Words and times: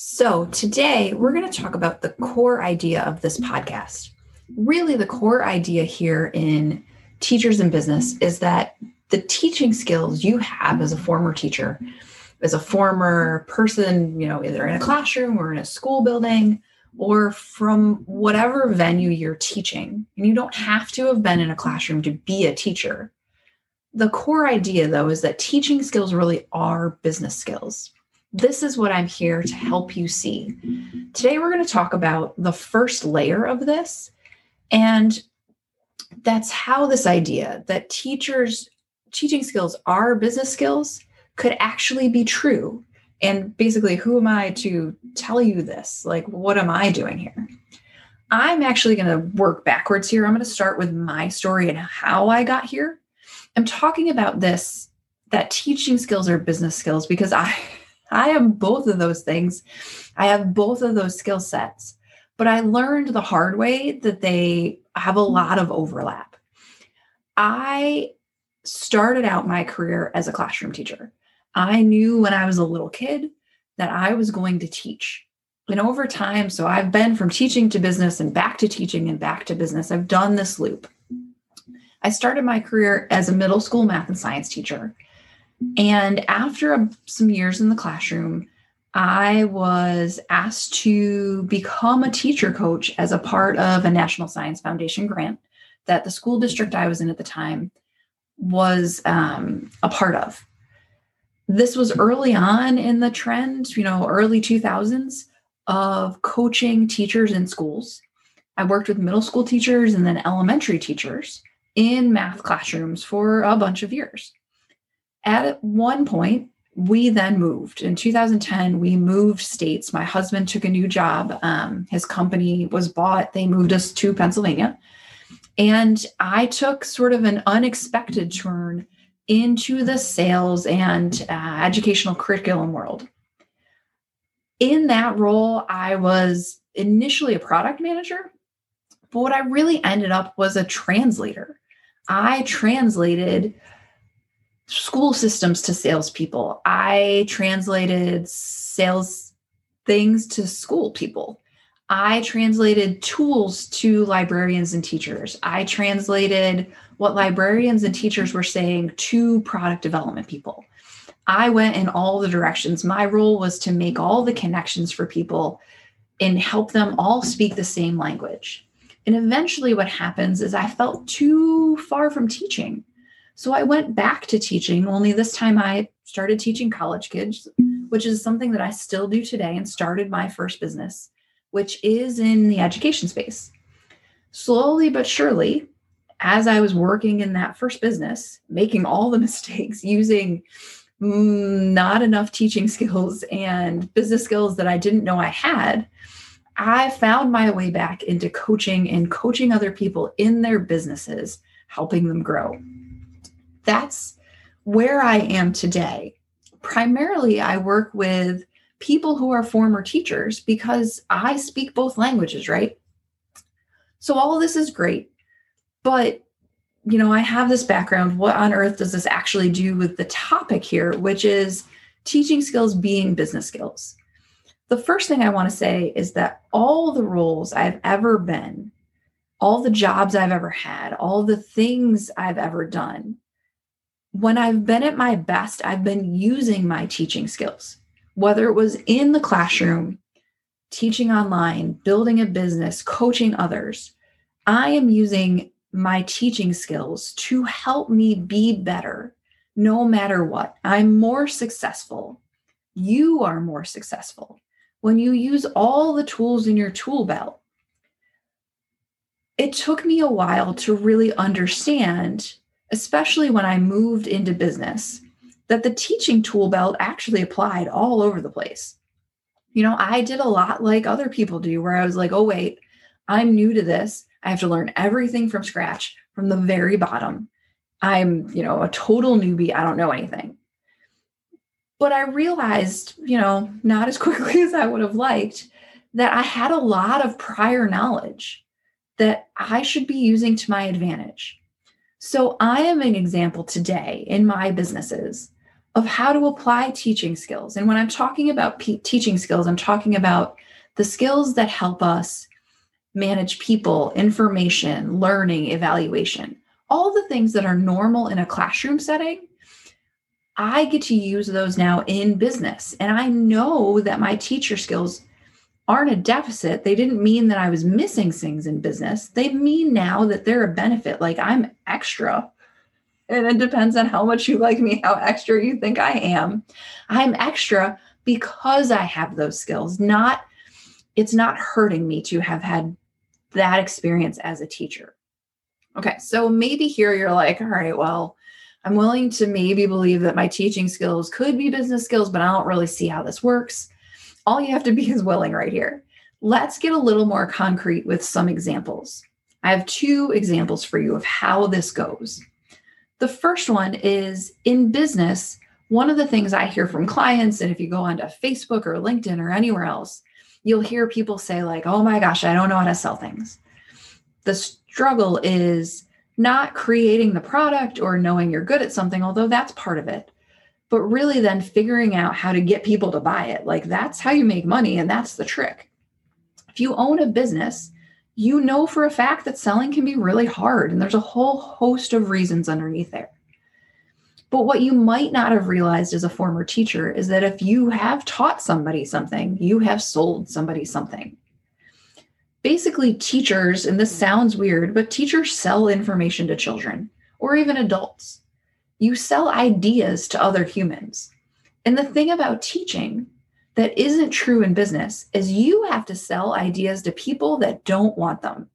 So, 0.00 0.44
today 0.52 1.12
we're 1.12 1.32
going 1.32 1.50
to 1.50 1.60
talk 1.60 1.74
about 1.74 2.02
the 2.02 2.10
core 2.10 2.62
idea 2.62 3.02
of 3.02 3.20
this 3.20 3.40
podcast. 3.40 4.10
Really, 4.56 4.94
the 4.94 5.04
core 5.04 5.44
idea 5.44 5.82
here 5.82 6.30
in 6.34 6.84
Teachers 7.18 7.58
in 7.58 7.68
Business 7.68 8.16
is 8.18 8.38
that 8.38 8.76
the 9.08 9.20
teaching 9.22 9.72
skills 9.72 10.22
you 10.22 10.38
have 10.38 10.80
as 10.80 10.92
a 10.92 10.96
former 10.96 11.32
teacher, 11.32 11.80
as 12.42 12.54
a 12.54 12.60
former 12.60 13.44
person, 13.48 14.20
you 14.20 14.28
know, 14.28 14.44
either 14.44 14.68
in 14.68 14.76
a 14.76 14.78
classroom 14.78 15.36
or 15.36 15.50
in 15.50 15.58
a 15.58 15.64
school 15.64 16.04
building 16.04 16.62
or 16.96 17.32
from 17.32 17.96
whatever 18.06 18.72
venue 18.72 19.10
you're 19.10 19.34
teaching, 19.34 20.06
and 20.16 20.26
you 20.28 20.32
don't 20.32 20.54
have 20.54 20.92
to 20.92 21.06
have 21.06 21.24
been 21.24 21.40
in 21.40 21.50
a 21.50 21.56
classroom 21.56 22.02
to 22.02 22.12
be 22.12 22.46
a 22.46 22.54
teacher 22.54 23.12
the 23.94 24.10
core 24.10 24.46
idea, 24.46 24.86
though, 24.86 25.08
is 25.08 25.22
that 25.22 25.38
teaching 25.38 25.82
skills 25.82 26.14
really 26.14 26.46
are 26.52 26.98
business 27.02 27.34
skills. 27.34 27.90
This 28.32 28.62
is 28.62 28.76
what 28.76 28.92
I'm 28.92 29.06
here 29.06 29.42
to 29.42 29.54
help 29.54 29.96
you 29.96 30.08
see. 30.08 30.56
Today, 31.14 31.38
we're 31.38 31.50
going 31.50 31.64
to 31.64 31.72
talk 31.72 31.92
about 31.92 32.34
the 32.36 32.52
first 32.52 33.04
layer 33.04 33.44
of 33.44 33.66
this. 33.66 34.10
And 34.70 35.20
that's 36.22 36.50
how 36.50 36.86
this 36.86 37.06
idea 37.06 37.64
that 37.66 37.90
teachers' 37.90 38.68
teaching 39.12 39.42
skills 39.42 39.76
are 39.86 40.14
business 40.14 40.52
skills 40.52 41.00
could 41.36 41.56
actually 41.58 42.08
be 42.08 42.24
true. 42.24 42.84
And 43.22 43.56
basically, 43.56 43.96
who 43.96 44.18
am 44.18 44.26
I 44.26 44.50
to 44.50 44.94
tell 45.14 45.40
you 45.40 45.62
this? 45.62 46.04
Like, 46.04 46.26
what 46.26 46.58
am 46.58 46.70
I 46.70 46.90
doing 46.90 47.18
here? 47.18 47.48
I'm 48.30 48.62
actually 48.62 48.94
going 48.94 49.08
to 49.08 49.36
work 49.36 49.64
backwards 49.64 50.10
here. 50.10 50.26
I'm 50.26 50.32
going 50.32 50.44
to 50.44 50.44
start 50.44 50.78
with 50.78 50.92
my 50.92 51.28
story 51.28 51.68
and 51.68 51.78
how 51.78 52.28
I 52.28 52.44
got 52.44 52.66
here 52.66 53.00
I'm 53.58 53.64
talking 53.64 54.08
about 54.08 54.38
this 54.38 54.88
that 55.32 55.50
teaching 55.50 55.98
skills 55.98 56.28
are 56.28 56.38
business 56.38 56.76
skills 56.76 57.08
because 57.08 57.32
I 57.32 57.52
I 58.10 58.30
am 58.30 58.52
both 58.52 58.86
of 58.86 58.98
those 58.98 59.22
things. 59.22 59.62
I 60.16 60.26
have 60.26 60.54
both 60.54 60.82
of 60.82 60.94
those 60.94 61.18
skill 61.18 61.40
sets. 61.40 61.96
But 62.36 62.46
I 62.46 62.60
learned 62.60 63.08
the 63.08 63.20
hard 63.20 63.58
way 63.58 63.92
that 64.00 64.20
they 64.20 64.80
have 64.96 65.16
a 65.16 65.20
mm-hmm. 65.20 65.34
lot 65.34 65.58
of 65.58 65.70
overlap. 65.70 66.36
I 67.36 68.12
started 68.64 69.24
out 69.24 69.48
my 69.48 69.64
career 69.64 70.10
as 70.14 70.28
a 70.28 70.32
classroom 70.32 70.72
teacher. 70.72 71.12
I 71.54 71.82
knew 71.82 72.20
when 72.20 72.34
I 72.34 72.46
was 72.46 72.58
a 72.58 72.64
little 72.64 72.88
kid 72.88 73.30
that 73.78 73.90
I 73.90 74.14
was 74.14 74.30
going 74.30 74.58
to 74.60 74.68
teach. 74.68 75.24
And 75.68 75.80
over 75.80 76.06
time, 76.06 76.48
so 76.48 76.66
I've 76.66 76.90
been 76.90 77.14
from 77.14 77.28
teaching 77.28 77.68
to 77.70 77.78
business 77.78 78.20
and 78.20 78.32
back 78.32 78.58
to 78.58 78.68
teaching 78.68 79.08
and 79.08 79.18
back 79.18 79.44
to 79.46 79.54
business. 79.54 79.90
I've 79.90 80.08
done 80.08 80.36
this 80.36 80.58
loop. 80.58 80.88
I 82.02 82.10
started 82.10 82.44
my 82.44 82.60
career 82.60 83.06
as 83.10 83.28
a 83.28 83.34
middle 83.34 83.60
school 83.60 83.84
math 83.84 84.08
and 84.08 84.18
science 84.18 84.48
teacher. 84.48 84.94
And 85.76 86.28
after 86.28 86.72
a, 86.72 86.90
some 87.06 87.30
years 87.30 87.60
in 87.60 87.68
the 87.68 87.76
classroom, 87.76 88.46
I 88.94 89.44
was 89.44 90.18
asked 90.30 90.74
to 90.82 91.42
become 91.44 92.02
a 92.02 92.10
teacher 92.10 92.52
coach 92.52 92.94
as 92.98 93.12
a 93.12 93.18
part 93.18 93.56
of 93.58 93.84
a 93.84 93.90
National 93.90 94.28
Science 94.28 94.60
Foundation 94.60 95.06
grant 95.06 95.38
that 95.86 96.04
the 96.04 96.10
school 96.10 96.38
district 96.38 96.74
I 96.74 96.88
was 96.88 97.00
in 97.00 97.10
at 97.10 97.18
the 97.18 97.24
time 97.24 97.70
was 98.38 99.02
um, 99.04 99.70
a 99.82 99.88
part 99.88 100.14
of. 100.14 100.44
This 101.48 101.76
was 101.76 101.98
early 101.98 102.34
on 102.34 102.78
in 102.78 103.00
the 103.00 103.10
trend, 103.10 103.76
you 103.76 103.82
know, 103.82 104.06
early 104.06 104.40
2000s 104.40 105.24
of 105.66 106.20
coaching 106.22 106.86
teachers 106.86 107.32
in 107.32 107.46
schools. 107.46 108.00
I 108.56 108.64
worked 108.64 108.88
with 108.88 108.98
middle 108.98 109.22
school 109.22 109.44
teachers 109.44 109.94
and 109.94 110.06
then 110.06 110.22
elementary 110.26 110.78
teachers 110.78 111.42
in 111.74 112.12
math 112.12 112.42
classrooms 112.42 113.04
for 113.04 113.42
a 113.42 113.56
bunch 113.56 113.82
of 113.82 113.92
years. 113.92 114.32
At 115.24 115.62
one 115.62 116.04
point, 116.04 116.50
we 116.74 117.08
then 117.08 117.40
moved. 117.40 117.82
In 117.82 117.96
2010, 117.96 118.78
we 118.78 118.96
moved 118.96 119.40
states. 119.40 119.92
My 119.92 120.04
husband 120.04 120.48
took 120.48 120.64
a 120.64 120.68
new 120.68 120.86
job. 120.86 121.36
Um, 121.42 121.86
his 121.90 122.04
company 122.04 122.66
was 122.66 122.88
bought. 122.88 123.32
They 123.32 123.48
moved 123.48 123.72
us 123.72 123.90
to 123.92 124.14
Pennsylvania. 124.14 124.78
And 125.58 126.06
I 126.20 126.46
took 126.46 126.84
sort 126.84 127.12
of 127.12 127.24
an 127.24 127.42
unexpected 127.46 128.32
turn 128.32 128.86
into 129.26 129.84
the 129.84 129.98
sales 129.98 130.66
and 130.66 131.26
uh, 131.28 131.60
educational 131.64 132.14
curriculum 132.14 132.72
world. 132.72 133.08
In 134.60 134.86
that 134.86 135.18
role, 135.18 135.64
I 135.68 135.96
was 135.96 136.60
initially 136.74 137.34
a 137.34 137.40
product 137.40 137.80
manager, 137.80 138.30
but 139.10 139.20
what 139.20 139.32
I 139.32 139.40
really 139.40 139.82
ended 139.84 140.12
up 140.12 140.34
was 140.38 140.56
a 140.56 140.64
translator. 140.64 141.58
I 142.08 142.42
translated 142.42 143.54
school 144.68 145.12
systems 145.12 145.62
to 145.62 145.74
salespeople. 145.74 146.60
I 146.64 147.26
translated 147.28 148.28
sales 148.28 149.32
things 149.86 150.26
to 150.28 150.46
school 150.46 150.90
people. 150.90 151.40
I 151.88 152.20
translated 152.20 153.02
tools 153.02 153.66
to 153.68 154.04
librarians 154.04 154.74
and 154.74 154.84
teachers. 154.84 155.38
I 155.42 155.64
translated 155.64 156.70
what 156.98 157.14
librarians 157.14 157.82
and 157.82 157.94
teachers 157.94 158.34
were 158.34 158.42
saying 158.42 158.92
to 158.96 159.40
product 159.40 159.82
development 159.82 160.28
people. 160.28 160.64
I 161.26 161.48
went 161.48 161.76
in 161.76 161.88
all 161.88 162.18
the 162.18 162.28
directions. 162.28 162.84
My 162.84 163.06
role 163.06 163.38
was 163.38 163.58
to 163.60 163.72
make 163.72 163.98
all 163.98 164.22
the 164.22 164.34
connections 164.34 164.92
for 164.92 165.06
people 165.06 165.60
and 166.20 166.38
help 166.38 166.72
them 166.72 166.94
all 166.98 167.22
speak 167.22 167.56
the 167.56 167.64
same 167.64 167.96
language. 167.96 168.66
And 169.06 169.16
eventually, 169.16 169.72
what 169.72 169.88
happens 169.88 170.42
is 170.42 170.52
I 170.52 170.66
felt 170.66 171.06
too 171.08 171.78
far 171.78 172.10
from 172.10 172.28
teaching. 172.28 172.84
So 173.38 173.52
I 173.52 173.62
went 173.62 173.94
back 173.94 174.26
to 174.26 174.38
teaching, 174.40 174.88
only 174.88 175.12
this 175.12 175.30
time 175.30 175.58
I 175.58 175.90
started 176.02 176.40
teaching 176.40 176.70
college 176.70 177.08
kids, 177.08 177.46
which 177.88 178.04
is 178.04 178.20
something 178.20 178.50
that 178.50 178.60
I 178.60 178.70
still 178.70 179.06
do 179.06 179.24
today 179.24 179.56
and 179.56 179.68
started 179.68 180.10
my 180.10 180.28
first 180.28 180.58
business, 180.58 181.10
which 181.52 181.78
is 181.84 182.18
in 182.18 182.48
the 182.48 182.58
education 182.58 183.06
space. 183.06 183.52
Slowly 184.32 184.90
but 184.90 185.06
surely, 185.06 185.68
as 186.18 186.48
I 186.48 186.60
was 186.60 186.74
working 186.74 187.20
in 187.20 187.32
that 187.34 187.56
first 187.56 187.80
business, 187.80 188.40
making 188.48 188.84
all 188.84 189.08
the 189.08 189.20
mistakes, 189.26 189.84
using 189.84 190.42
mm, 191.00 191.70
not 191.70 192.02
enough 192.02 192.32
teaching 192.32 192.66
skills 192.66 193.22
and 193.30 193.94
business 193.94 194.24
skills 194.24 194.56
that 194.56 194.66
I 194.66 194.78
didn't 194.78 195.04
know 195.04 195.16
I 195.16 195.28
had, 195.28 195.86
I 196.56 196.90
found 196.90 197.30
my 197.30 197.52
way 197.52 197.70
back 197.70 198.02
into 198.02 198.30
coaching 198.30 198.90
and 198.90 199.12
coaching 199.12 199.52
other 199.52 199.70
people 199.70 200.12
in 200.18 200.42
their 200.42 200.58
businesses, 200.58 201.38
helping 201.68 202.08
them 202.08 202.24
grow. 202.24 202.58
That's 203.68 204.16
where 204.64 205.02
I 205.02 205.18
am 205.18 205.52
today. 205.52 206.14
Primarily, 206.62 207.38
I 207.40 207.58
work 207.58 207.90
with 207.92 208.44
people 208.78 209.18
who 209.18 209.30
are 209.30 209.42
former 209.42 209.82
teachers 209.82 210.40
because 210.40 211.02
I 211.10 211.36
speak 211.36 211.74
both 211.74 211.98
languages, 211.98 212.48
right? 212.48 212.78
So, 213.98 214.14
all 214.14 214.40
this 214.40 214.56
is 214.56 214.70
great. 214.70 215.10
But, 215.82 216.22
you 216.84 216.96
know, 216.96 217.12
I 217.12 217.18
have 217.18 217.50
this 217.50 217.62
background. 217.62 218.18
What 218.18 218.36
on 218.36 218.54
earth 218.54 218.78
does 218.78 218.92
this 218.92 219.06
actually 219.06 219.50
do 219.50 219.76
with 219.76 219.98
the 219.98 220.06
topic 220.06 220.64
here, 220.64 220.96
which 220.96 221.26
is 221.26 221.64
teaching 222.04 222.40
skills 222.40 222.74
being 222.74 223.14
business 223.14 223.46
skills? 223.46 223.98
the 224.68 224.76
first 224.76 225.08
thing 225.08 225.22
I 225.22 225.30
want 225.30 225.50
to 225.50 225.56
say 225.56 225.92
is 225.96 226.12
that 226.12 226.42
all 226.52 226.92
the 226.92 227.02
roles 227.02 227.52
I've 227.52 227.80
ever 227.84 228.18
been, 228.18 228.70
all 229.40 229.62
the 229.62 229.70
jobs 229.70 230.14
I've 230.14 230.32
ever 230.32 230.50
had, 230.50 230.92
all 230.94 231.24
the 231.24 231.38
things 231.38 232.10
I've 232.16 232.38
ever 232.38 232.66
done, 232.66 233.16
when 234.12 234.38
I've 234.38 234.64
been 234.64 234.82
at 234.82 234.96
my 234.96 235.14
best, 235.16 235.60
I've 235.64 235.84
been 235.84 236.14
using 236.14 236.66
my 236.66 236.86
teaching 236.86 237.28
skills, 237.28 237.78
whether 238.14 238.48
it 238.48 238.54
was 238.54 238.76
in 238.86 239.12
the 239.12 239.20
classroom, 239.20 239.98
teaching 240.70 241.10
online, 241.10 241.72
building 241.72 242.20
a 242.20 242.26
business, 242.26 242.82
coaching 242.82 243.34
others. 243.34 243.92
I 244.46 244.70
am 244.70 244.88
using 244.88 245.50
my 245.72 246.02
teaching 246.02 246.52
skills 246.52 247.12
to 247.14 247.44
help 247.44 247.90
me 247.90 248.14
be 248.14 248.56
better 248.56 249.14
no 249.54 249.84
matter 249.84 250.24
what. 250.24 250.54
I'm 250.64 250.98
more 250.98 251.26
successful. 251.26 252.20
You 252.74 253.22
are 253.24 253.40
more 253.40 253.64
successful 253.64 254.40
when 254.80 254.98
you 254.98 255.12
use 255.12 255.44
all 255.44 255.94
the 255.94 256.04
tools 256.04 256.46
in 256.46 256.56
your 256.56 256.70
tool 256.70 257.04
belt. 257.04 257.40
It 259.36 259.52
took 259.52 259.84
me 259.84 260.00
a 260.00 260.06
while 260.08 260.54
to 260.54 260.74
really 260.74 261.12
understand, 261.14 262.34
especially 262.70 263.30
when 263.30 263.46
I 263.46 263.58
moved 263.58 264.06
into 264.06 264.32
business, 264.32 265.00
that 265.48 265.62
the 265.62 265.72
teaching 265.74 266.22
tool 266.22 266.48
belt 266.48 266.76
actually 266.78 267.22
applied 267.22 267.68
all 267.68 268.02
over 268.02 268.20
the 268.20 268.30
place. 268.30 268.76
You 269.52 269.62
know, 269.62 269.76
I 269.78 270.02
did 270.02 270.20
a 270.20 270.28
lot 270.28 270.62
like 270.62 270.86
other 270.86 271.08
people 271.08 271.40
do, 271.40 271.62
where 271.62 271.76
I 271.76 271.84
was 271.84 271.96
like, 271.96 272.12
oh, 272.12 272.22
wait, 272.22 272.60
I'm 273.08 273.34
new 273.34 273.54
to 273.54 273.62
this. 273.62 274.04
I 274.22 274.30
have 274.30 274.40
to 274.40 274.48
learn 274.48 274.72
everything 274.76 275.30
from 275.30 275.42
scratch 275.42 275.96
from 276.12 276.28
the 276.28 276.36
very 276.36 276.76
bottom. 276.76 277.28
I'm, 277.80 278.28
you 278.30 278.42
know, 278.42 278.62
a 278.62 278.68
total 278.68 279.16
newbie. 279.16 279.54
I 279.54 279.62
don't 279.62 279.76
know 279.76 279.90
anything. 279.90 280.36
But 281.78 281.92
I 281.92 282.08
realized, 282.08 282.94
you 282.98 283.18
know, 283.18 283.52
not 283.62 283.88
as 283.88 283.98
quickly 284.06 284.42
as 284.42 284.52
I 284.52 284.66
would 284.66 284.82
have 284.82 284.96
liked, 284.96 285.48
that 285.94 286.12
I 286.12 286.22
had 286.22 286.50
a 286.50 286.58
lot 286.58 287.04
of 287.04 287.18
prior 287.18 287.68
knowledge 287.68 288.44
that 288.98 289.28
I 289.36 289.62
should 289.62 289.86
be 289.86 289.96
using 289.96 290.36
to 290.36 290.50
my 290.50 290.64
advantage. 290.64 291.40
So 291.98 292.36
I 292.38 292.62
am 292.62 292.80
an 292.80 292.94
example 292.94 293.44
today 293.44 294.04
in 294.06 294.24
my 294.24 294.50
businesses 294.50 295.30
of 295.74 295.84
how 295.84 296.12
to 296.12 296.26
apply 296.26 296.70
teaching 296.70 297.16
skills. 297.16 297.56
And 297.56 297.66
when 297.66 297.76
I'm 297.76 297.88
talking 297.88 298.30
about 298.30 298.60
teaching 298.60 299.18
skills, 299.18 299.46
I'm 299.46 299.56
talking 299.56 299.96
about 299.96 300.36
the 300.76 300.84
skills 300.84 301.34
that 301.34 301.48
help 301.48 301.82
us 301.82 302.28
manage 302.94 303.38
people, 303.38 303.92
information, 303.94 305.00
learning, 305.00 305.50
evaluation, 305.50 306.36
all 306.70 306.92
the 306.92 307.06
things 307.08 307.32
that 307.32 307.44
are 307.44 307.56
normal 307.56 308.08
in 308.08 308.18
a 308.18 308.26
classroom 308.26 308.78
setting. 308.78 309.26
I 310.36 310.66
get 310.66 310.82
to 310.82 310.94
use 310.94 311.26
those 311.26 311.58
now 311.58 311.82
in 311.86 312.14
business. 312.14 312.76
And 312.78 312.92
I 312.96 313.08
know 313.08 313.80
that 313.80 313.98
my 313.98 314.14
teacher 314.16 314.56
skills 314.56 315.02
aren't 315.68 315.92
a 315.92 315.96
deficit. 315.96 316.64
They 316.64 316.74
didn't 316.74 317.02
mean 317.02 317.28
that 317.28 317.38
I 317.38 317.50
was 317.50 317.64
missing 317.64 318.10
things 318.10 318.46
in 318.46 318.60
business. 318.60 319.08
They 319.08 319.28
mean 319.28 319.72
now 319.72 320.06
that 320.06 320.24
they're 320.24 320.44
a 320.44 320.54
benefit. 320.54 321.00
Like 321.00 321.18
I'm 321.18 321.50
extra. 321.66 322.30
And 323.10 323.26
it 323.26 323.38
depends 323.38 323.76
on 323.76 323.86
how 323.86 324.04
much 324.04 324.28
you 324.28 324.38
like 324.38 324.58
me, 324.58 324.80
how 324.82 324.94
extra 324.94 325.44
you 325.44 325.56
think 325.56 325.78
I 325.78 325.92
am. 325.92 326.42
I'm 326.88 327.14
extra 327.14 327.78
because 328.04 328.70
I 328.70 328.82
have 328.82 329.16
those 329.16 329.38
skills, 329.38 329.78
not 329.78 330.22
it's 330.96 331.14
not 331.14 331.38
hurting 331.38 331.86
me 331.86 332.02
to 332.02 332.18
have 332.18 332.42
had 332.42 332.76
that 333.30 333.60
experience 333.60 334.18
as 334.18 334.40
a 334.40 334.46
teacher. 334.46 334.96
Okay, 335.76 335.96
so 335.98 336.28
maybe 336.28 336.66
here 336.66 336.92
you're 336.92 337.12
like, 337.12 337.40
all 337.40 337.46
right, 337.46 337.76
well, 337.76 338.16
I'm 338.64 338.74
willing 338.74 339.08
to 339.10 339.28
maybe 339.28 339.66
believe 339.66 340.00
that 340.00 340.16
my 340.16 340.26
teaching 340.26 340.66
skills 340.66 341.08
could 341.08 341.38
be 341.38 341.50
business 341.50 341.84
skills, 341.84 342.10
but 342.10 342.20
I 342.20 342.32
don't 342.32 342.46
really 342.46 342.66
see 342.66 342.88
how 342.88 343.04
this 343.04 343.22
works. 343.22 343.68
All 344.28 344.42
you 344.42 344.48
have 344.48 344.64
to 344.64 344.72
be 344.72 344.90
is 344.90 345.02
willing 345.02 345.32
right 345.32 345.50
here. 345.50 345.82
Let's 346.20 346.58
get 346.58 346.74
a 346.74 346.78
little 346.78 347.06
more 347.06 347.26
concrete 347.26 347.86
with 347.86 348.04
some 348.04 348.28
examples. 348.28 349.02
I 349.42 349.52
have 349.52 349.64
two 349.64 350.12
examples 350.14 350.62
for 350.62 350.78
you 350.78 350.94
of 350.94 351.02
how 351.02 351.46
this 351.46 351.70
goes. 351.70 352.20
The 352.98 353.08
first 353.08 353.48
one 353.48 353.74
is 353.74 354.34
in 354.44 354.70
business, 354.70 355.38
one 355.70 355.88
of 355.88 355.96
the 355.96 356.06
things 356.06 356.34
I 356.34 356.44
hear 356.44 356.66
from 356.66 356.84
clients, 356.84 357.40
and 357.40 357.50
if 357.50 357.58
you 357.58 357.70
go 357.70 357.78
onto 357.80 358.02
Facebook 358.22 358.66
or 358.66 358.74
LinkedIn 358.74 359.18
or 359.18 359.30
anywhere 359.30 359.64
else, 359.64 360.02
you'll 360.44 360.60
hear 360.60 360.86
people 360.86 361.16
say, 361.16 361.42
like, 361.42 361.66
oh 361.66 361.82
my 361.82 361.98
gosh, 361.98 362.22
I 362.22 362.34
don't 362.34 362.50
know 362.50 362.58
how 362.58 362.66
to 362.66 362.74
sell 362.74 362.96
things. 362.96 363.38
The 364.24 364.34
struggle 364.34 365.16
is 365.22 365.84
not 366.18 366.52
creating 366.52 367.14
the 367.14 367.20
product 367.22 367.80
or 367.80 367.96
knowing 367.96 368.30
you're 368.30 368.44
good 368.44 368.60
at 368.60 368.74
something, 368.74 369.02
although 369.02 369.28
that's 369.28 369.52
part 369.52 369.78
of 369.78 369.88
it 369.88 370.10
but 370.70 370.80
really 370.80 371.20
then 371.20 371.40
figuring 371.40 371.94
out 371.94 372.14
how 372.14 372.32
to 372.32 372.40
get 372.40 372.64
people 372.64 372.92
to 372.92 373.00
buy 373.00 373.26
it. 373.26 373.46
Like 373.46 373.64
that's 373.64 374.00
how 374.00 374.10
you 374.10 374.24
make 374.24 374.44
money, 374.44 374.78
and 374.78 374.88
that's 374.88 375.16
the 375.16 375.24
trick. 375.24 375.70
If 376.48 376.60
you 376.60 376.74
own 376.74 376.98
a 376.98 377.06
business, 377.06 377.70
you 378.14 378.40
know 378.40 378.66
for 378.66 378.84
a 378.84 378.90
fact 378.90 379.24
that 379.24 379.38
selling 379.38 379.72
can 379.72 379.84
be 379.84 379.96
really 379.96 380.26
hard, 380.26 380.72
and 380.72 380.82
there's 380.82 380.94
a 380.94 381.00
whole 381.00 381.40
host 381.40 381.92
of 381.92 382.10
reasons 382.10 382.48
underneath 382.48 382.90
there. 382.90 383.10
But 384.30 384.44
what 384.44 384.60
you 384.60 384.72
might 384.72 385.12
not 385.12 385.32
have 385.32 385.48
realized 385.48 385.94
as 385.94 386.04
a 386.04 386.10
former 386.10 386.44
teacher 386.44 386.90
is 386.90 387.08
that 387.08 387.22
if 387.22 387.40
you 387.40 387.70
have 387.70 388.04
taught 388.04 388.42
somebody 388.42 388.84
something, 388.84 389.38
you 389.40 389.58
have 389.60 389.82
sold 389.82 390.28
somebody 390.28 390.66
something. 390.66 391.16
Basically, 392.42 392.92
teachers, 392.94 393.64
and 393.64 393.80
this 393.80 393.94
sounds 393.94 394.36
weird, 394.36 394.74
but 394.74 394.90
teachers 394.90 395.34
sell 395.34 395.68
information 395.68 396.26
to 396.26 396.36
children 396.36 396.90
or 397.18 397.36
even 397.36 397.56
adults 397.56 398.20
you 398.78 398.94
sell 398.94 399.28
ideas 399.28 400.08
to 400.08 400.22
other 400.22 400.44
humans. 400.44 401.10
And 401.64 401.76
the 401.76 401.84
thing 401.84 402.10
about 402.10 402.42
teaching 402.42 403.06
that 403.56 403.78
isn't 403.78 404.10
true 404.10 404.42
in 404.42 404.54
business 404.54 405.06
is 405.12 405.32
you 405.32 405.64
have 405.64 405.84
to 405.86 405.94
sell 405.94 406.34
ideas 406.34 406.82
to 406.82 406.92
people 406.92 407.38
that 407.38 407.64
don't 407.64 407.98
want 407.98 408.22
them. 408.22 408.48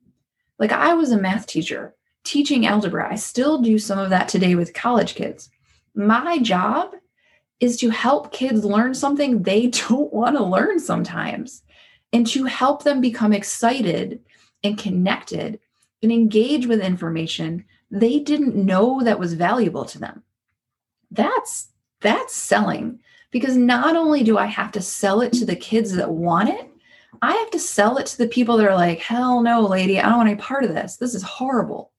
Like 0.59 0.71
I 0.71 0.93
was 0.93 1.11
a 1.11 1.17
math 1.17 1.45
teacher 1.45 1.93
teaching 2.23 2.65
algebra. 2.65 3.11
I 3.11 3.15
still 3.15 3.61
do 3.61 3.77
some 3.77 3.99
of 3.99 4.09
that 4.11 4.29
today 4.29 4.55
with 4.55 4.73
college 4.73 5.15
kids. 5.15 5.49
My 5.93 6.39
job 6.39 6.93
is 7.59 7.77
to 7.77 7.89
help 7.89 8.31
kids 8.31 8.63
learn 8.63 8.93
something 8.93 9.43
they 9.43 9.67
don't 9.89 10.13
want 10.13 10.37
to 10.37 10.43
learn 10.43 10.79
sometimes 10.79 11.63
and 12.11 12.25
to 12.27 12.45
help 12.45 12.83
them 12.83 13.01
become 13.01 13.33
excited 13.33 14.21
and 14.63 14.77
connected 14.77 15.59
and 16.01 16.11
engage 16.11 16.67
with 16.67 16.79
information 16.79 17.65
they 17.93 18.19
didn't 18.19 18.55
know 18.55 19.03
that 19.03 19.19
was 19.19 19.35
valuable 19.35 19.85
to 19.85 19.99
them. 19.99 20.23
That's 21.11 21.69
that's 22.01 22.33
selling 22.33 22.99
because 23.29 23.55
not 23.55 23.95
only 23.95 24.23
do 24.23 24.37
I 24.37 24.47
have 24.47 24.71
to 24.73 24.81
sell 24.81 25.21
it 25.21 25.31
to 25.33 25.45
the 25.45 25.55
kids 25.55 25.93
that 25.93 26.09
want 26.09 26.49
it, 26.49 26.69
I 27.21 27.33
have 27.33 27.51
to 27.51 27.59
sell 27.59 27.97
it 27.97 28.07
to 28.07 28.17
the 28.17 28.27
people 28.27 28.57
that 28.57 28.67
are 28.67 28.75
like, 28.75 28.99
hell 28.99 29.41
no, 29.41 29.61
lady, 29.61 29.99
I 29.99 30.09
don't 30.09 30.17
want 30.17 30.29
any 30.29 30.39
part 30.39 30.63
of 30.63 30.73
this. 30.73 30.97
This 30.97 31.13
is 31.13 31.21
horrible. 31.21 31.91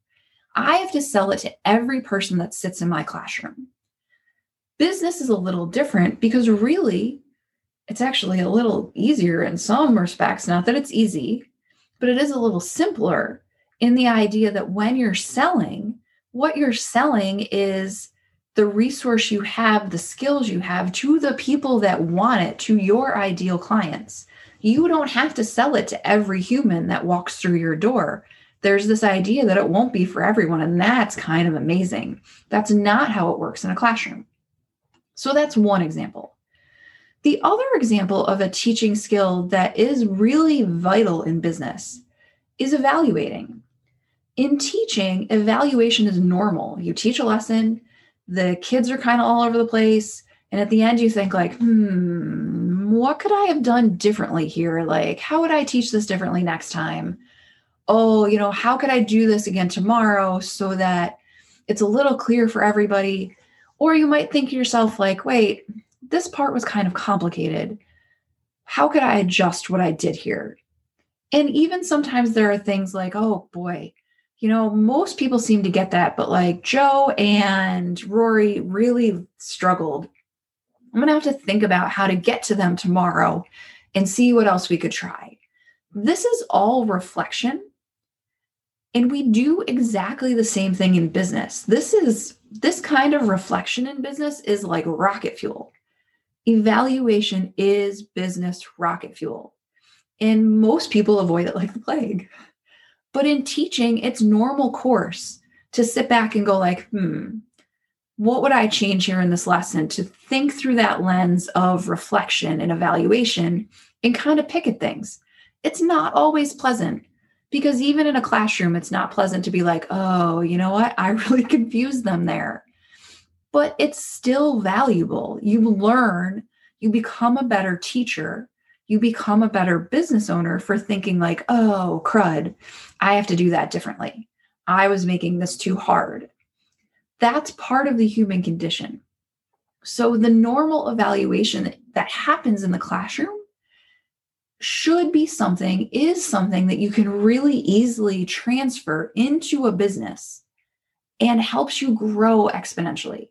I 0.56 0.76
have 0.78 0.90
to 0.92 1.00
sell 1.00 1.30
it 1.30 1.38
to 1.38 1.54
every 1.64 2.00
person 2.00 2.38
that 2.38 2.54
sits 2.54 2.82
in 2.82 2.88
my 2.88 3.04
classroom. 3.04 3.68
Business 4.78 5.20
is 5.20 5.28
a 5.28 5.36
little 5.36 5.66
different 5.66 6.20
because 6.20 6.50
really, 6.50 7.20
it's 7.86 8.00
actually 8.00 8.40
a 8.40 8.48
little 8.48 8.90
easier 8.94 9.44
in 9.44 9.56
some 9.58 9.96
respects. 9.96 10.48
Not 10.48 10.66
that 10.66 10.76
it's 10.76 10.92
easy, 10.92 11.44
but 12.00 12.08
it 12.08 12.18
is 12.18 12.32
a 12.32 12.38
little 12.38 12.60
simpler 12.60 13.43
in 13.80 13.94
the 13.94 14.08
idea 14.08 14.50
that 14.50 14.70
when 14.70 14.96
you're 14.96 15.14
selling, 15.14 15.98
what 16.32 16.56
you're 16.56 16.72
selling 16.72 17.40
is 17.50 18.08
the 18.54 18.66
resource 18.66 19.30
you 19.30 19.40
have, 19.42 19.90
the 19.90 19.98
skills 19.98 20.48
you 20.48 20.60
have 20.60 20.92
to 20.92 21.18
the 21.18 21.34
people 21.34 21.80
that 21.80 22.02
want 22.02 22.42
it, 22.42 22.58
to 22.60 22.78
your 22.78 23.16
ideal 23.16 23.58
clients. 23.58 24.26
You 24.60 24.88
don't 24.88 25.10
have 25.10 25.34
to 25.34 25.44
sell 25.44 25.74
it 25.74 25.88
to 25.88 26.06
every 26.06 26.40
human 26.40 26.86
that 26.86 27.04
walks 27.04 27.36
through 27.36 27.56
your 27.56 27.76
door. 27.76 28.24
There's 28.62 28.86
this 28.86 29.04
idea 29.04 29.44
that 29.44 29.58
it 29.58 29.68
won't 29.68 29.92
be 29.92 30.06
for 30.06 30.24
everyone, 30.24 30.62
and 30.62 30.80
that's 30.80 31.16
kind 31.16 31.46
of 31.46 31.54
amazing. 31.54 32.20
That's 32.48 32.70
not 32.70 33.10
how 33.10 33.30
it 33.30 33.38
works 33.38 33.64
in 33.64 33.70
a 33.70 33.76
classroom. 33.76 34.24
So 35.16 35.34
that's 35.34 35.56
one 35.56 35.82
example. 35.82 36.34
The 37.24 37.40
other 37.42 37.64
example 37.74 38.24
of 38.26 38.40
a 38.40 38.48
teaching 38.48 38.94
skill 38.94 39.44
that 39.48 39.76
is 39.76 40.06
really 40.06 40.62
vital 40.62 41.22
in 41.22 41.40
business 41.40 42.00
is 42.58 42.72
evaluating. 42.72 43.62
In 44.36 44.58
teaching, 44.58 45.28
evaluation 45.30 46.06
is 46.06 46.18
normal. 46.18 46.80
You 46.80 46.92
teach 46.92 47.20
a 47.20 47.24
lesson, 47.24 47.80
the 48.26 48.56
kids 48.62 48.90
are 48.90 48.98
kind 48.98 49.20
of 49.20 49.26
all 49.26 49.42
over 49.42 49.58
the 49.58 49.66
place 49.66 50.22
and 50.50 50.60
at 50.60 50.70
the 50.70 50.82
end 50.82 51.00
you 51.00 51.10
think 51.10 51.34
like 51.34 51.56
hmm 51.56 52.92
what 52.92 53.18
could 53.18 53.32
i 53.32 53.46
have 53.46 53.62
done 53.62 53.96
differently 53.96 54.46
here? 54.46 54.82
Like 54.82 55.18
how 55.18 55.40
would 55.40 55.50
i 55.50 55.64
teach 55.64 55.90
this 55.90 56.06
differently 56.06 56.42
next 56.42 56.70
time? 56.70 57.18
Oh 57.88 58.26
you 58.26 58.38
know 58.38 58.50
how 58.50 58.76
could 58.76 58.90
i 58.90 59.00
do 59.00 59.26
this 59.26 59.46
again 59.46 59.68
tomorrow 59.68 60.38
so 60.40 60.74
that 60.76 61.18
it's 61.66 61.80
a 61.80 61.86
little 61.86 62.16
clear 62.16 62.48
for 62.48 62.62
everybody? 62.62 63.36
Or 63.78 63.94
you 63.94 64.06
might 64.06 64.30
think 64.30 64.50
to 64.50 64.56
yourself 64.56 64.98
like 64.98 65.24
wait 65.24 65.66
this 66.08 66.28
part 66.28 66.54
was 66.54 66.64
kind 66.64 66.86
of 66.86 66.94
complicated. 66.94 67.78
How 68.64 68.88
could 68.88 69.02
i 69.02 69.18
adjust 69.18 69.70
what 69.70 69.80
i 69.80 69.90
did 69.90 70.16
here? 70.16 70.56
And 71.32 71.50
even 71.50 71.84
sometimes 71.84 72.32
there 72.32 72.50
are 72.52 72.58
things 72.58 72.94
like 72.94 73.14
oh 73.16 73.48
boy 73.52 73.92
you 74.38 74.48
know, 74.48 74.70
most 74.70 75.18
people 75.18 75.38
seem 75.38 75.62
to 75.62 75.70
get 75.70 75.90
that, 75.92 76.16
but 76.16 76.30
like 76.30 76.62
Joe 76.62 77.10
and 77.16 78.02
Rory 78.04 78.60
really 78.60 79.26
struggled. 79.38 80.08
I'm 80.92 81.00
going 81.00 81.08
to 81.08 81.14
have 81.14 81.22
to 81.24 81.32
think 81.32 81.62
about 81.62 81.90
how 81.90 82.06
to 82.06 82.14
get 82.14 82.42
to 82.44 82.54
them 82.54 82.76
tomorrow 82.76 83.44
and 83.94 84.08
see 84.08 84.32
what 84.32 84.46
else 84.46 84.68
we 84.68 84.78
could 84.78 84.92
try. 84.92 85.38
This 85.92 86.24
is 86.24 86.42
all 86.50 86.86
reflection. 86.86 87.62
And 88.92 89.10
we 89.10 89.24
do 89.24 89.64
exactly 89.66 90.34
the 90.34 90.44
same 90.44 90.72
thing 90.72 90.94
in 90.94 91.08
business. 91.08 91.62
This 91.62 91.92
is 91.92 92.38
this 92.50 92.80
kind 92.80 93.14
of 93.14 93.28
reflection 93.28 93.88
in 93.88 94.02
business 94.02 94.40
is 94.40 94.62
like 94.62 94.84
rocket 94.86 95.38
fuel. 95.38 95.72
Evaluation 96.46 97.52
is 97.56 98.02
business 98.02 98.64
rocket 98.78 99.16
fuel. 99.16 99.54
And 100.20 100.60
most 100.60 100.90
people 100.90 101.18
avoid 101.18 101.48
it 101.48 101.56
like 101.56 101.72
the 101.72 101.80
plague. 101.80 102.28
But 103.14 103.26
in 103.26 103.44
teaching, 103.44 103.98
it's 103.98 104.20
normal 104.20 104.72
course 104.72 105.40
to 105.72 105.84
sit 105.84 106.08
back 106.08 106.34
and 106.34 106.44
go 106.44 106.58
like, 106.58 106.88
hmm, 106.88 107.38
what 108.16 108.42
would 108.42 108.52
I 108.52 108.66
change 108.66 109.06
here 109.06 109.20
in 109.20 109.30
this 109.30 109.46
lesson? 109.46 109.88
To 109.88 110.02
think 110.02 110.52
through 110.52 110.74
that 110.76 111.02
lens 111.02 111.46
of 111.48 111.88
reflection 111.88 112.60
and 112.60 112.70
evaluation 112.70 113.68
and 114.02 114.14
kind 114.14 114.38
of 114.38 114.48
pick 114.48 114.66
at 114.66 114.80
things. 114.80 115.20
It's 115.62 115.80
not 115.80 116.12
always 116.14 116.54
pleasant 116.54 117.06
because 117.50 117.80
even 117.80 118.08
in 118.08 118.16
a 118.16 118.20
classroom, 118.20 118.74
it's 118.74 118.90
not 118.90 119.12
pleasant 119.12 119.44
to 119.44 119.52
be 119.52 119.62
like, 119.62 119.86
oh, 119.90 120.40
you 120.40 120.58
know 120.58 120.70
what? 120.70 120.92
I 120.98 121.10
really 121.30 121.44
confused 121.44 122.04
them 122.04 122.26
there. 122.26 122.64
But 123.52 123.76
it's 123.78 124.04
still 124.04 124.60
valuable. 124.60 125.38
You 125.40 125.60
learn, 125.60 126.42
you 126.80 126.90
become 126.90 127.36
a 127.36 127.44
better 127.44 127.76
teacher, 127.76 128.48
you 128.86 129.00
become 129.00 129.42
a 129.42 129.48
better 129.48 129.78
business 129.78 130.28
owner 130.28 130.58
for 130.58 130.78
thinking, 130.78 131.18
like, 131.18 131.44
oh, 131.48 132.02
crud, 132.04 132.54
I 133.00 133.14
have 133.14 133.26
to 133.28 133.36
do 133.36 133.50
that 133.50 133.70
differently. 133.70 134.28
I 134.66 134.88
was 134.88 135.06
making 135.06 135.38
this 135.38 135.56
too 135.56 135.76
hard. 135.76 136.30
That's 137.20 137.50
part 137.52 137.88
of 137.88 137.96
the 137.96 138.06
human 138.06 138.42
condition. 138.42 139.00
So, 139.84 140.16
the 140.16 140.30
normal 140.30 140.88
evaluation 140.88 141.74
that 141.94 142.10
happens 142.10 142.62
in 142.62 142.70
the 142.70 142.78
classroom 142.78 143.38
should 144.60 145.12
be 145.12 145.26
something, 145.26 145.88
is 145.92 146.24
something 146.24 146.68
that 146.68 146.78
you 146.78 146.90
can 146.90 147.08
really 147.08 147.56
easily 147.56 148.24
transfer 148.24 149.12
into 149.14 149.66
a 149.66 149.72
business 149.72 150.42
and 151.20 151.40
helps 151.40 151.82
you 151.82 151.94
grow 151.94 152.48
exponentially. 152.48 153.28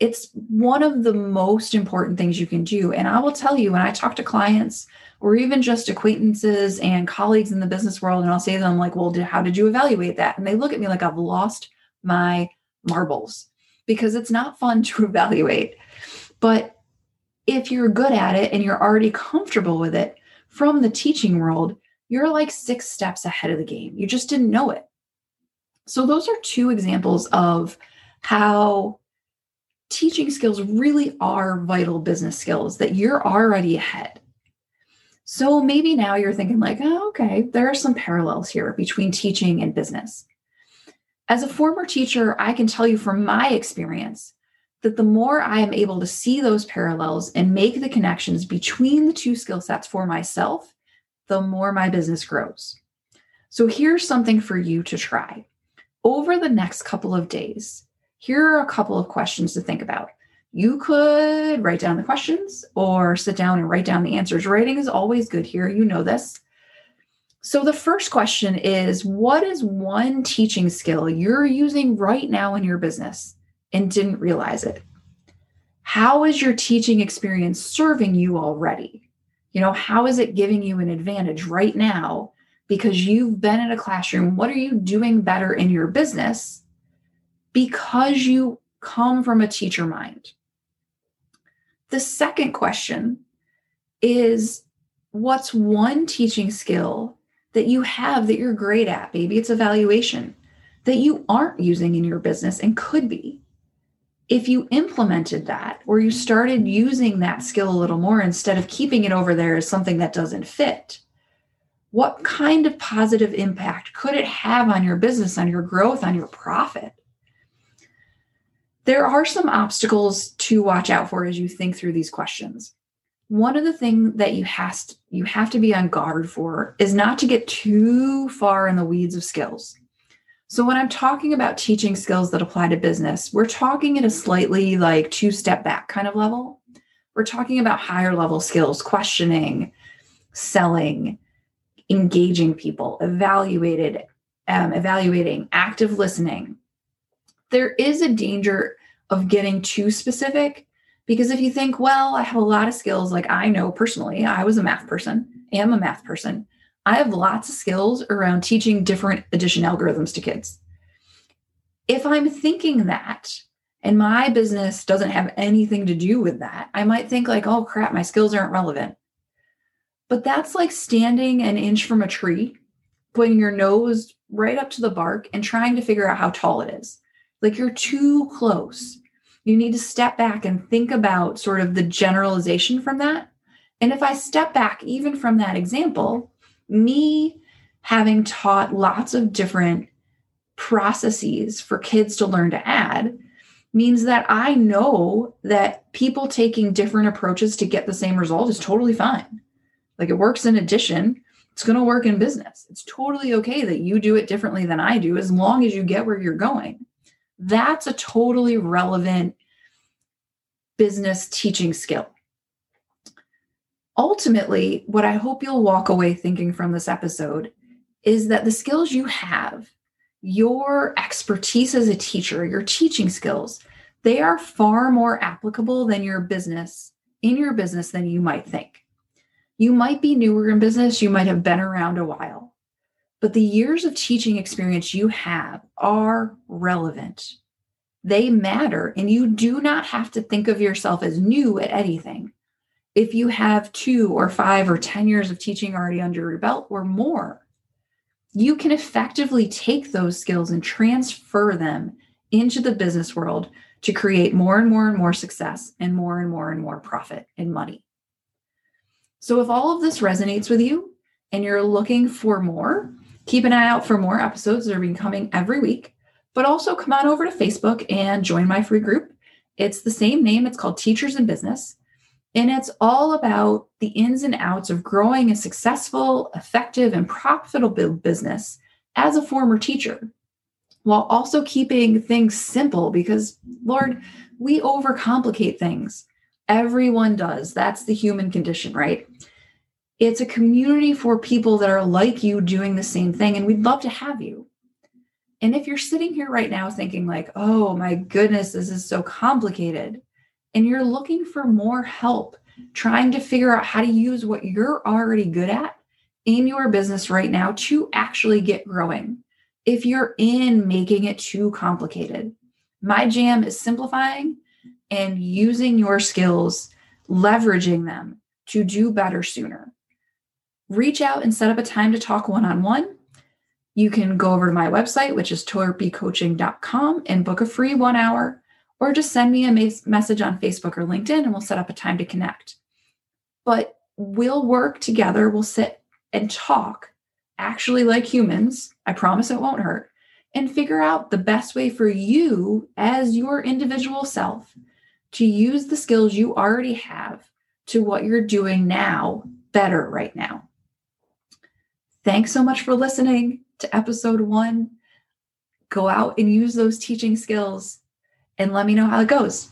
It's 0.00 0.28
one 0.48 0.82
of 0.82 1.02
the 1.02 1.14
most 1.14 1.74
important 1.74 2.18
things 2.18 2.38
you 2.38 2.46
can 2.46 2.62
do. 2.62 2.92
And 2.92 3.08
I 3.08 3.18
will 3.18 3.32
tell 3.32 3.58
you, 3.58 3.72
when 3.72 3.82
I 3.82 3.90
talk 3.90 4.14
to 4.16 4.22
clients 4.22 4.86
or 5.20 5.34
even 5.34 5.60
just 5.60 5.88
acquaintances 5.88 6.78
and 6.78 7.08
colleagues 7.08 7.50
in 7.50 7.58
the 7.58 7.66
business 7.66 8.00
world, 8.00 8.22
and 8.22 8.32
I'll 8.32 8.38
say 8.38 8.54
to 8.54 8.60
them, 8.60 8.78
like, 8.78 8.94
well, 8.94 9.12
how 9.24 9.42
did 9.42 9.56
you 9.56 9.66
evaluate 9.66 10.16
that? 10.16 10.38
And 10.38 10.46
they 10.46 10.54
look 10.54 10.72
at 10.72 10.78
me 10.78 10.86
like 10.86 11.02
I've 11.02 11.18
lost 11.18 11.70
my 12.04 12.48
marbles 12.84 13.48
because 13.86 14.14
it's 14.14 14.30
not 14.30 14.58
fun 14.58 14.82
to 14.84 15.04
evaluate. 15.04 15.74
But 16.40 16.76
if 17.48 17.72
you're 17.72 17.88
good 17.88 18.12
at 18.12 18.36
it 18.36 18.52
and 18.52 18.62
you're 18.62 18.80
already 18.80 19.10
comfortable 19.10 19.78
with 19.78 19.94
it 19.94 20.16
from 20.48 20.82
the 20.82 20.90
teaching 20.90 21.38
world, 21.38 21.76
you're 22.08 22.28
like 22.28 22.50
six 22.50 22.88
steps 22.88 23.24
ahead 23.24 23.50
of 23.50 23.58
the 23.58 23.64
game. 23.64 23.94
You 23.96 24.06
just 24.06 24.28
didn't 24.28 24.50
know 24.50 24.70
it. 24.70 24.84
So, 25.86 26.06
those 26.06 26.28
are 26.28 26.36
two 26.42 26.70
examples 26.70 27.26
of 27.28 27.78
how 28.20 29.00
teaching 29.88 30.30
skills 30.30 30.60
really 30.62 31.16
are 31.20 31.60
vital 31.60 31.98
business 31.98 32.38
skills 32.38 32.78
that 32.78 32.94
you're 32.94 33.26
already 33.26 33.76
ahead. 33.76 34.20
So, 35.24 35.60
maybe 35.60 35.94
now 35.94 36.14
you're 36.14 36.32
thinking, 36.32 36.58
like, 36.58 36.78
oh, 36.80 37.08
okay, 37.08 37.42
there 37.52 37.68
are 37.68 37.74
some 37.74 37.94
parallels 37.94 38.48
here 38.48 38.72
between 38.72 39.10
teaching 39.10 39.62
and 39.62 39.74
business. 39.74 40.24
As 41.28 41.42
a 41.42 41.48
former 41.48 41.84
teacher, 41.84 42.34
I 42.40 42.54
can 42.54 42.66
tell 42.66 42.86
you 42.86 42.96
from 42.96 43.24
my 43.24 43.50
experience 43.50 44.32
that 44.82 44.96
the 44.96 45.02
more 45.02 45.42
I 45.42 45.60
am 45.60 45.74
able 45.74 46.00
to 46.00 46.06
see 46.06 46.40
those 46.40 46.64
parallels 46.64 47.30
and 47.32 47.52
make 47.52 47.80
the 47.80 47.88
connections 47.88 48.46
between 48.46 49.06
the 49.06 49.12
two 49.12 49.36
skill 49.36 49.60
sets 49.60 49.86
for 49.86 50.06
myself, 50.06 50.72
the 51.26 51.42
more 51.42 51.72
my 51.72 51.88
business 51.90 52.24
grows. 52.24 52.76
So 53.50 53.66
here's 53.66 54.06
something 54.06 54.40
for 54.40 54.56
you 54.56 54.82
to 54.84 54.96
try. 54.96 55.46
Over 56.04 56.38
the 56.38 56.48
next 56.48 56.82
couple 56.82 57.14
of 57.14 57.28
days, 57.28 57.84
here 58.18 58.44
are 58.44 58.60
a 58.60 58.66
couple 58.66 58.98
of 58.98 59.08
questions 59.08 59.54
to 59.54 59.60
think 59.60 59.80
about. 59.80 60.10
You 60.52 60.78
could 60.78 61.62
write 61.62 61.80
down 61.80 61.96
the 61.96 62.02
questions 62.02 62.64
or 62.74 63.14
sit 63.14 63.36
down 63.36 63.58
and 63.58 63.70
write 63.70 63.84
down 63.84 64.02
the 64.02 64.16
answers. 64.16 64.46
Writing 64.46 64.78
is 64.78 64.88
always 64.88 65.28
good 65.28 65.46
here. 65.46 65.68
You 65.68 65.84
know 65.84 66.02
this. 66.02 66.40
So, 67.40 67.62
the 67.62 67.72
first 67.72 68.10
question 68.10 68.56
is 68.56 69.04
What 69.04 69.44
is 69.44 69.62
one 69.62 70.22
teaching 70.24 70.68
skill 70.68 71.08
you're 71.08 71.46
using 71.46 71.96
right 71.96 72.28
now 72.28 72.56
in 72.56 72.64
your 72.64 72.78
business 72.78 73.36
and 73.72 73.90
didn't 73.90 74.18
realize 74.18 74.64
it? 74.64 74.82
How 75.82 76.24
is 76.24 76.42
your 76.42 76.54
teaching 76.54 77.00
experience 77.00 77.60
serving 77.60 78.14
you 78.14 78.36
already? 78.36 79.08
You 79.52 79.60
know, 79.60 79.72
how 79.72 80.06
is 80.06 80.18
it 80.18 80.34
giving 80.34 80.62
you 80.62 80.80
an 80.80 80.90
advantage 80.90 81.44
right 81.44 81.74
now 81.74 82.32
because 82.66 83.06
you've 83.06 83.40
been 83.40 83.60
in 83.60 83.70
a 83.70 83.76
classroom? 83.76 84.34
What 84.34 84.50
are 84.50 84.58
you 84.58 84.74
doing 84.74 85.22
better 85.22 85.52
in 85.52 85.70
your 85.70 85.86
business 85.86 86.62
because 87.58 88.18
you 88.18 88.60
come 88.78 89.24
from 89.24 89.40
a 89.40 89.48
teacher 89.48 89.84
mind? 89.84 90.30
The 91.88 91.98
second 91.98 92.52
question 92.52 93.24
is 94.00 94.62
what's 95.10 95.52
one 95.52 96.06
teaching 96.06 96.52
skill 96.52 97.18
that 97.54 97.66
you 97.66 97.82
have 97.82 98.28
that 98.28 98.38
you're 98.38 98.52
great 98.52 98.86
at? 98.86 99.12
Maybe 99.12 99.38
it's 99.38 99.50
evaluation 99.50 100.36
that 100.84 100.98
you 100.98 101.24
aren't 101.28 101.58
using 101.58 101.96
in 101.96 102.04
your 102.04 102.20
business 102.20 102.60
and 102.60 102.76
could 102.76 103.08
be 103.08 103.40
if 104.28 104.48
you 104.48 104.68
implemented 104.70 105.46
that 105.46 105.80
or 105.84 105.98
you 105.98 106.12
started 106.12 106.68
using 106.68 107.18
that 107.18 107.42
skill 107.42 107.70
a 107.70 107.80
little 107.80 107.98
more 107.98 108.20
instead 108.20 108.56
of 108.56 108.68
keeping 108.68 109.02
it 109.02 109.10
over 109.10 109.34
there 109.34 109.56
as 109.56 109.66
something 109.66 109.98
that 109.98 110.12
doesn't 110.12 110.46
fit, 110.46 111.00
what 111.90 112.22
kind 112.22 112.66
of 112.66 112.78
positive 112.78 113.34
impact 113.34 113.94
could 113.94 114.14
it 114.14 114.26
have 114.26 114.68
on 114.68 114.84
your 114.84 114.96
business, 114.96 115.36
on 115.36 115.48
your 115.48 115.62
growth, 115.62 116.04
on 116.04 116.14
your 116.14 116.28
profit? 116.28 116.92
There 118.88 119.06
are 119.06 119.26
some 119.26 119.50
obstacles 119.50 120.30
to 120.30 120.62
watch 120.62 120.88
out 120.88 121.10
for 121.10 121.26
as 121.26 121.38
you 121.38 121.46
think 121.46 121.76
through 121.76 121.92
these 121.92 122.08
questions. 122.08 122.72
One 123.28 123.54
of 123.54 123.64
the 123.64 123.72
things 123.74 124.14
that 124.14 124.32
you 124.32 124.44
has 124.44 124.86
to, 124.86 124.94
you 125.10 125.24
have 125.24 125.50
to 125.50 125.58
be 125.58 125.74
on 125.74 125.88
guard 125.88 126.30
for 126.30 126.74
is 126.78 126.94
not 126.94 127.18
to 127.18 127.26
get 127.26 127.46
too 127.46 128.30
far 128.30 128.66
in 128.66 128.76
the 128.76 128.86
weeds 128.86 129.14
of 129.14 129.22
skills. 129.22 129.78
So 130.46 130.64
when 130.64 130.78
I'm 130.78 130.88
talking 130.88 131.34
about 131.34 131.58
teaching 131.58 131.96
skills 131.96 132.30
that 132.30 132.40
apply 132.40 132.68
to 132.68 132.78
business, 132.78 133.30
we're 133.30 133.44
talking 133.44 133.98
at 133.98 134.06
a 134.06 134.10
slightly 134.10 134.78
like 134.78 135.10
two 135.10 135.32
step 135.32 135.62
back 135.62 135.88
kind 135.88 136.08
of 136.08 136.16
level. 136.16 136.62
We're 137.14 137.24
talking 137.24 137.60
about 137.60 137.80
higher 137.80 138.16
level 138.16 138.40
skills, 138.40 138.80
questioning, 138.80 139.70
selling, 140.32 141.18
engaging 141.90 142.54
people, 142.54 142.96
evaluated, 143.02 144.04
um, 144.46 144.72
evaluating, 144.72 145.50
active 145.52 145.98
listening. 145.98 146.56
There 147.50 147.72
is 147.72 148.00
a 148.00 148.08
danger 148.08 148.77
of 149.10 149.28
getting 149.28 149.62
too 149.62 149.90
specific 149.90 150.66
because 151.08 151.30
if 151.30 151.40
you 151.40 151.50
think, 151.50 151.80
well, 151.80 152.14
I 152.14 152.22
have 152.22 152.36
a 152.36 152.44
lot 152.44 152.68
of 152.68 152.74
skills, 152.74 153.10
like 153.10 153.28
I 153.30 153.48
know 153.48 153.72
personally, 153.72 154.26
I 154.26 154.44
was 154.44 154.58
a 154.58 154.62
math 154.62 154.86
person, 154.86 155.46
am 155.52 155.72
a 155.72 155.78
math 155.78 156.04
person. 156.04 156.46
I 156.84 156.96
have 156.96 157.14
lots 157.14 157.48
of 157.48 157.54
skills 157.54 158.04
around 158.10 158.42
teaching 158.42 158.84
different 158.84 159.24
addition 159.32 159.62
algorithms 159.62 160.14
to 160.14 160.20
kids. 160.20 160.60
If 161.88 162.04
I'm 162.04 162.28
thinking 162.28 162.86
that 162.86 163.32
and 163.82 163.96
my 163.96 164.28
business 164.28 164.84
doesn't 164.84 165.10
have 165.10 165.32
anything 165.38 165.86
to 165.86 165.94
do 165.94 166.20
with 166.20 166.40
that, 166.40 166.68
I 166.74 166.84
might 166.84 167.08
think 167.08 167.26
like, 167.26 167.46
oh 167.46 167.64
crap, 167.64 167.94
my 167.94 168.02
skills 168.02 168.34
aren't 168.34 168.52
relevant. 168.52 168.96
But 170.08 170.24
that's 170.24 170.54
like 170.54 170.72
standing 170.72 171.42
an 171.42 171.56
inch 171.56 171.86
from 171.86 172.02
a 172.02 172.08
tree, 172.08 172.56
putting 173.14 173.38
your 173.38 173.50
nose 173.50 174.14
right 174.30 174.58
up 174.58 174.68
to 174.70 174.82
the 174.82 174.90
bark 174.90 175.28
and 175.32 175.42
trying 175.42 175.76
to 175.76 175.82
figure 175.82 176.08
out 176.08 176.18
how 176.18 176.30
tall 176.30 176.60
it 176.60 176.74
is. 176.74 177.00
Like 177.42 177.58
you're 177.58 177.70
too 177.70 178.30
close. 178.34 178.98
You 179.44 179.56
need 179.56 179.72
to 179.72 179.78
step 179.78 180.18
back 180.18 180.44
and 180.44 180.68
think 180.68 180.90
about 180.90 181.38
sort 181.38 181.60
of 181.60 181.74
the 181.74 181.82
generalization 181.82 182.80
from 182.80 182.98
that. 182.98 183.30
And 183.80 183.92
if 183.92 184.02
I 184.02 184.14
step 184.14 184.52
back 184.52 184.82
even 184.82 185.16
from 185.16 185.38
that 185.38 185.56
example, 185.56 186.32
me 186.68 187.40
having 187.80 188.24
taught 188.24 188.74
lots 188.74 189.14
of 189.14 189.32
different 189.32 189.88
processes 190.56 191.60
for 191.60 191.78
kids 191.78 192.16
to 192.16 192.26
learn 192.26 192.50
to 192.50 192.68
add 192.68 193.18
means 193.72 194.02
that 194.04 194.26
I 194.28 194.54
know 194.54 195.34
that 195.44 195.90
people 195.92 196.26
taking 196.26 196.72
different 196.72 197.08
approaches 197.08 197.56
to 197.56 197.66
get 197.66 197.86
the 197.86 197.94
same 197.94 198.16
result 198.16 198.50
is 198.50 198.58
totally 198.58 198.92
fine. 198.92 199.40
Like 199.98 200.08
it 200.08 200.14
works 200.14 200.46
in 200.46 200.56
addition, 200.56 201.22
it's 201.52 201.64
going 201.64 201.76
to 201.76 201.84
work 201.84 202.06
in 202.06 202.18
business. 202.18 202.66
It's 202.70 202.84
totally 202.84 203.34
okay 203.34 203.64
that 203.64 203.80
you 203.80 203.98
do 203.98 204.16
it 204.16 204.26
differently 204.26 204.66
than 204.66 204.80
I 204.80 204.98
do 204.98 205.16
as 205.16 205.30
long 205.30 205.64
as 205.64 205.74
you 205.74 205.82
get 205.82 206.06
where 206.06 206.20
you're 206.20 206.34
going. 206.34 206.84
That's 207.38 207.86
a 207.86 207.92
totally 207.92 208.56
relevant 208.56 209.36
business 210.76 211.28
teaching 211.28 211.72
skill. 211.72 212.08
Ultimately, 213.96 214.84
what 214.86 215.04
I 215.04 215.12
hope 215.12 215.42
you'll 215.42 215.62
walk 215.62 215.88
away 215.88 216.14
thinking 216.14 216.52
from 216.52 216.72
this 216.72 216.88
episode 216.88 217.52
is 218.04 218.28
that 218.28 218.44
the 218.44 218.52
skills 218.52 218.92
you 218.92 219.06
have, 219.06 219.68
your 220.22 220.94
expertise 220.96 221.74
as 221.74 221.88
a 221.88 221.96
teacher, 221.96 222.44
your 222.44 222.62
teaching 222.62 223.08
skills, 223.08 223.60
they 224.04 224.20
are 224.20 224.38
far 224.38 224.90
more 224.90 225.22
applicable 225.22 225.86
than 225.86 226.02
your 226.02 226.20
business 226.20 226.92
in 227.22 227.36
your 227.36 227.52
business 227.52 227.90
than 227.90 228.06
you 228.06 228.20
might 228.20 228.46
think. 228.46 228.84
You 229.56 229.72
might 229.72 230.00
be 230.00 230.14
newer 230.14 230.48
in 230.48 230.60
business, 230.60 231.02
you 231.02 231.10
might 231.10 231.26
have 231.26 231.42
been 231.42 231.58
around 231.58 231.98
a 231.98 232.04
while, 232.04 232.47
but 233.20 233.32
the 233.32 233.42
years 233.42 233.84
of 233.84 233.94
teaching 233.94 234.36
experience 234.36 234.94
you 234.94 235.08
have 235.08 235.60
are 235.76 236.36
relevant. 236.46 237.24
They 238.04 238.30
matter, 238.30 238.94
and 238.96 239.10
you 239.10 239.26
do 239.26 239.60
not 239.60 239.86
have 239.86 240.10
to 240.12 240.22
think 240.22 240.48
of 240.48 240.60
yourself 240.60 241.02
as 241.02 241.18
new 241.18 241.58
at 241.58 241.70
anything 241.70 242.32
if 242.98 243.14
you 243.14 243.28
have 243.28 243.70
two 243.70 244.12
or 244.12 244.28
five 244.28 244.68
or 244.68 244.76
10 244.76 245.06
years 245.06 245.30
of 245.30 245.38
teaching 245.38 245.76
already 245.76 246.00
under 246.00 246.30
your 246.30 246.38
belt 246.38 246.66
or 246.68 246.84
more, 246.84 247.46
you 248.32 248.56
can 248.56 248.72
effectively 248.72 249.46
take 249.46 249.92
those 249.92 250.18
skills 250.18 250.50
and 250.50 250.64
transfer 250.64 251.56
them 251.56 251.96
into 252.32 252.60
the 252.60 252.74
business 252.74 253.14
world 253.14 253.50
to 253.82 253.92
create 253.92 254.34
more 254.34 254.58
and 254.58 254.68
more 254.68 254.88
and 254.88 254.98
more 254.98 255.12
success 255.12 255.74
and 255.78 255.94
more 255.94 256.18
and 256.18 256.28
more 256.28 256.50
and 256.50 256.60
more 256.60 256.80
profit 256.80 257.28
and 257.38 257.52
money. 257.52 257.84
So, 259.20 259.40
if 259.40 259.48
all 259.48 259.76
of 259.76 259.80
this 259.80 260.00
resonates 260.00 260.50
with 260.50 260.60
you 260.60 260.92
and 261.30 261.44
you're 261.44 261.62
looking 261.62 262.08
for 262.08 262.40
more, 262.40 262.92
keep 263.28 263.44
an 263.44 263.52
eye 263.52 263.68
out 263.68 263.86
for 263.86 263.98
more 263.98 264.20
episodes 264.20 264.66
that 264.66 264.74
are 264.74 264.80
being 264.80 264.96
coming 264.96 265.28
every 265.32 265.60
week. 265.60 265.94
But 266.34 266.46
also 266.46 266.74
come 266.74 266.92
on 266.92 267.06
over 267.06 267.24
to 267.24 267.30
Facebook 267.30 267.84
and 267.90 268.24
join 268.24 268.48
my 268.48 268.62
free 268.62 268.80
group. 268.80 269.12
It's 269.56 269.82
the 269.82 269.90
same 269.90 270.22
name, 270.24 270.46
it's 270.46 270.56
called 270.56 270.78
Teachers 270.78 271.16
in 271.16 271.26
Business. 271.26 271.76
And 272.34 272.50
it's 272.50 272.70
all 272.80 273.14
about 273.14 273.68
the 273.80 273.88
ins 273.88 274.22
and 274.22 274.34
outs 274.34 274.70
of 274.70 274.82
growing 274.82 275.30
a 275.30 275.36
successful, 275.36 276.30
effective, 276.34 276.92
and 276.92 277.08
profitable 277.08 277.90
business 277.90 278.58
as 278.96 279.16
a 279.16 279.22
former 279.22 279.58
teacher, 279.58 280.10
while 280.82 281.02
also 281.02 281.42
keeping 281.44 282.00
things 282.00 282.40
simple 282.40 282.90
because, 282.90 283.38
Lord, 283.64 284.02
we 284.38 284.60
overcomplicate 284.60 285.58
things. 285.58 286.04
Everyone 286.48 287.16
does. 287.16 287.52
That's 287.54 287.84
the 287.84 287.94
human 287.94 288.30
condition, 288.30 288.72
right? 288.72 289.08
It's 289.98 290.20
a 290.20 290.26
community 290.26 290.94
for 290.94 291.18
people 291.18 291.58
that 291.58 291.70
are 291.70 291.84
like 291.84 292.22
you 292.22 292.40
doing 292.40 292.76
the 292.76 292.82
same 292.82 293.12
thing, 293.12 293.36
and 293.36 293.46
we'd 293.46 293.64
love 293.64 293.80
to 293.80 293.88
have 293.88 294.22
you. 294.22 294.46
And 295.40 295.54
if 295.54 295.66
you're 295.66 295.78
sitting 295.78 296.14
here 296.14 296.30
right 296.30 296.50
now 296.50 296.70
thinking, 296.70 297.06
like, 297.06 297.30
oh 297.34 297.76
my 297.76 297.94
goodness, 297.94 298.52
this 298.52 298.70
is 298.70 298.88
so 298.88 299.02
complicated, 299.02 300.00
and 300.54 300.64
you're 300.64 300.84
looking 300.84 301.24
for 301.24 301.44
more 301.44 301.82
help 301.82 302.36
trying 302.74 303.12
to 303.12 303.20
figure 303.20 303.54
out 303.54 303.64
how 303.64 303.80
to 303.80 303.86
use 303.86 304.24
what 304.24 304.44
you're 304.44 304.86
already 304.86 305.24
good 305.24 305.50
at 305.50 305.76
in 306.24 306.46
your 306.46 306.68
business 306.68 307.10
right 307.10 307.30
now 307.30 307.52
to 307.56 307.88
actually 307.92 308.40
get 308.40 308.66
growing. 308.66 309.18
If 309.64 309.84
you're 309.86 310.14
in 310.18 310.66
making 310.66 311.04
it 311.04 311.18
too 311.18 311.50
complicated, 311.52 312.34
my 312.82 313.08
jam 313.08 313.44
is 313.44 313.58
simplifying 313.58 314.38
and 314.90 315.22
using 315.22 315.78
your 315.78 316.00
skills, 316.00 316.70
leveraging 317.08 317.84
them 317.84 318.20
to 318.46 318.64
do 318.64 318.92
better 318.92 319.22
sooner. 319.22 319.72
Reach 320.68 321.00
out 321.00 321.22
and 321.22 321.32
set 321.32 321.50
up 321.50 321.58
a 321.58 321.62
time 321.62 321.92
to 321.92 321.98
talk 321.98 322.28
one 322.28 322.44
on 322.44 322.62
one. 322.62 322.96
You 323.74 323.90
can 323.90 324.16
go 324.16 324.32
over 324.32 324.46
to 324.46 324.52
my 324.52 324.68
website, 324.68 325.14
which 325.14 325.32
is 325.32 325.44
torpycoaching.com, 325.44 327.02
and 327.06 327.24
book 327.24 327.40
a 327.40 327.46
free 327.46 327.74
one 327.74 327.96
hour 327.96 328.42
or 328.80 328.92
just 328.92 329.12
send 329.12 329.32
me 329.32 329.44
a 329.44 329.70
message 329.86 330.20
on 330.20 330.38
Facebook 330.38 330.76
or 330.76 330.84
LinkedIn 330.84 331.24
and 331.24 331.32
we'll 331.32 331.40
set 331.40 331.58
up 331.58 331.70
a 331.70 331.72
time 331.74 331.98
to 331.98 332.04
connect. 332.04 332.56
But 333.44 333.76
we'll 333.96 334.46
work 334.46 334.80
together, 334.80 335.28
we'll 335.28 335.42
sit 335.42 335.80
and 336.12 336.30
talk 336.30 336.92
actually 337.38 337.84
like 337.84 338.04
humans. 338.04 338.74
I 338.86 338.92
promise 338.92 339.30
it 339.30 339.40
won't 339.40 339.60
hurt. 339.60 339.90
And 340.34 340.50
figure 340.50 340.80
out 340.80 341.10
the 341.10 341.18
best 341.18 341.54
way 341.54 341.70
for 341.70 341.88
you 341.88 342.68
as 342.76 343.16
your 343.16 343.42
individual 343.42 344.04
self 344.04 344.54
to 345.12 345.24
use 345.24 345.66
the 345.66 345.76
skills 345.76 346.14
you 346.14 346.36
already 346.36 346.74
have 346.74 347.30
to 347.66 347.82
what 347.82 348.04
you're 348.04 348.26
doing 348.26 348.66
now 348.66 349.22
better 349.52 349.88
right 349.88 350.14
now. 350.14 350.47
Thanks 352.08 352.32
so 352.32 352.42
much 352.42 352.62
for 352.62 352.74
listening 352.74 353.40
to 353.58 353.76
episode 353.76 354.22
one. 354.22 354.70
Go 355.68 355.90
out 355.90 356.14
and 356.16 356.32
use 356.32 356.54
those 356.54 356.78
teaching 356.78 357.16
skills 357.16 357.80
and 358.38 358.54
let 358.54 358.64
me 358.64 358.74
know 358.74 358.86
how 358.86 359.02
it 359.02 359.08
goes. 359.08 359.50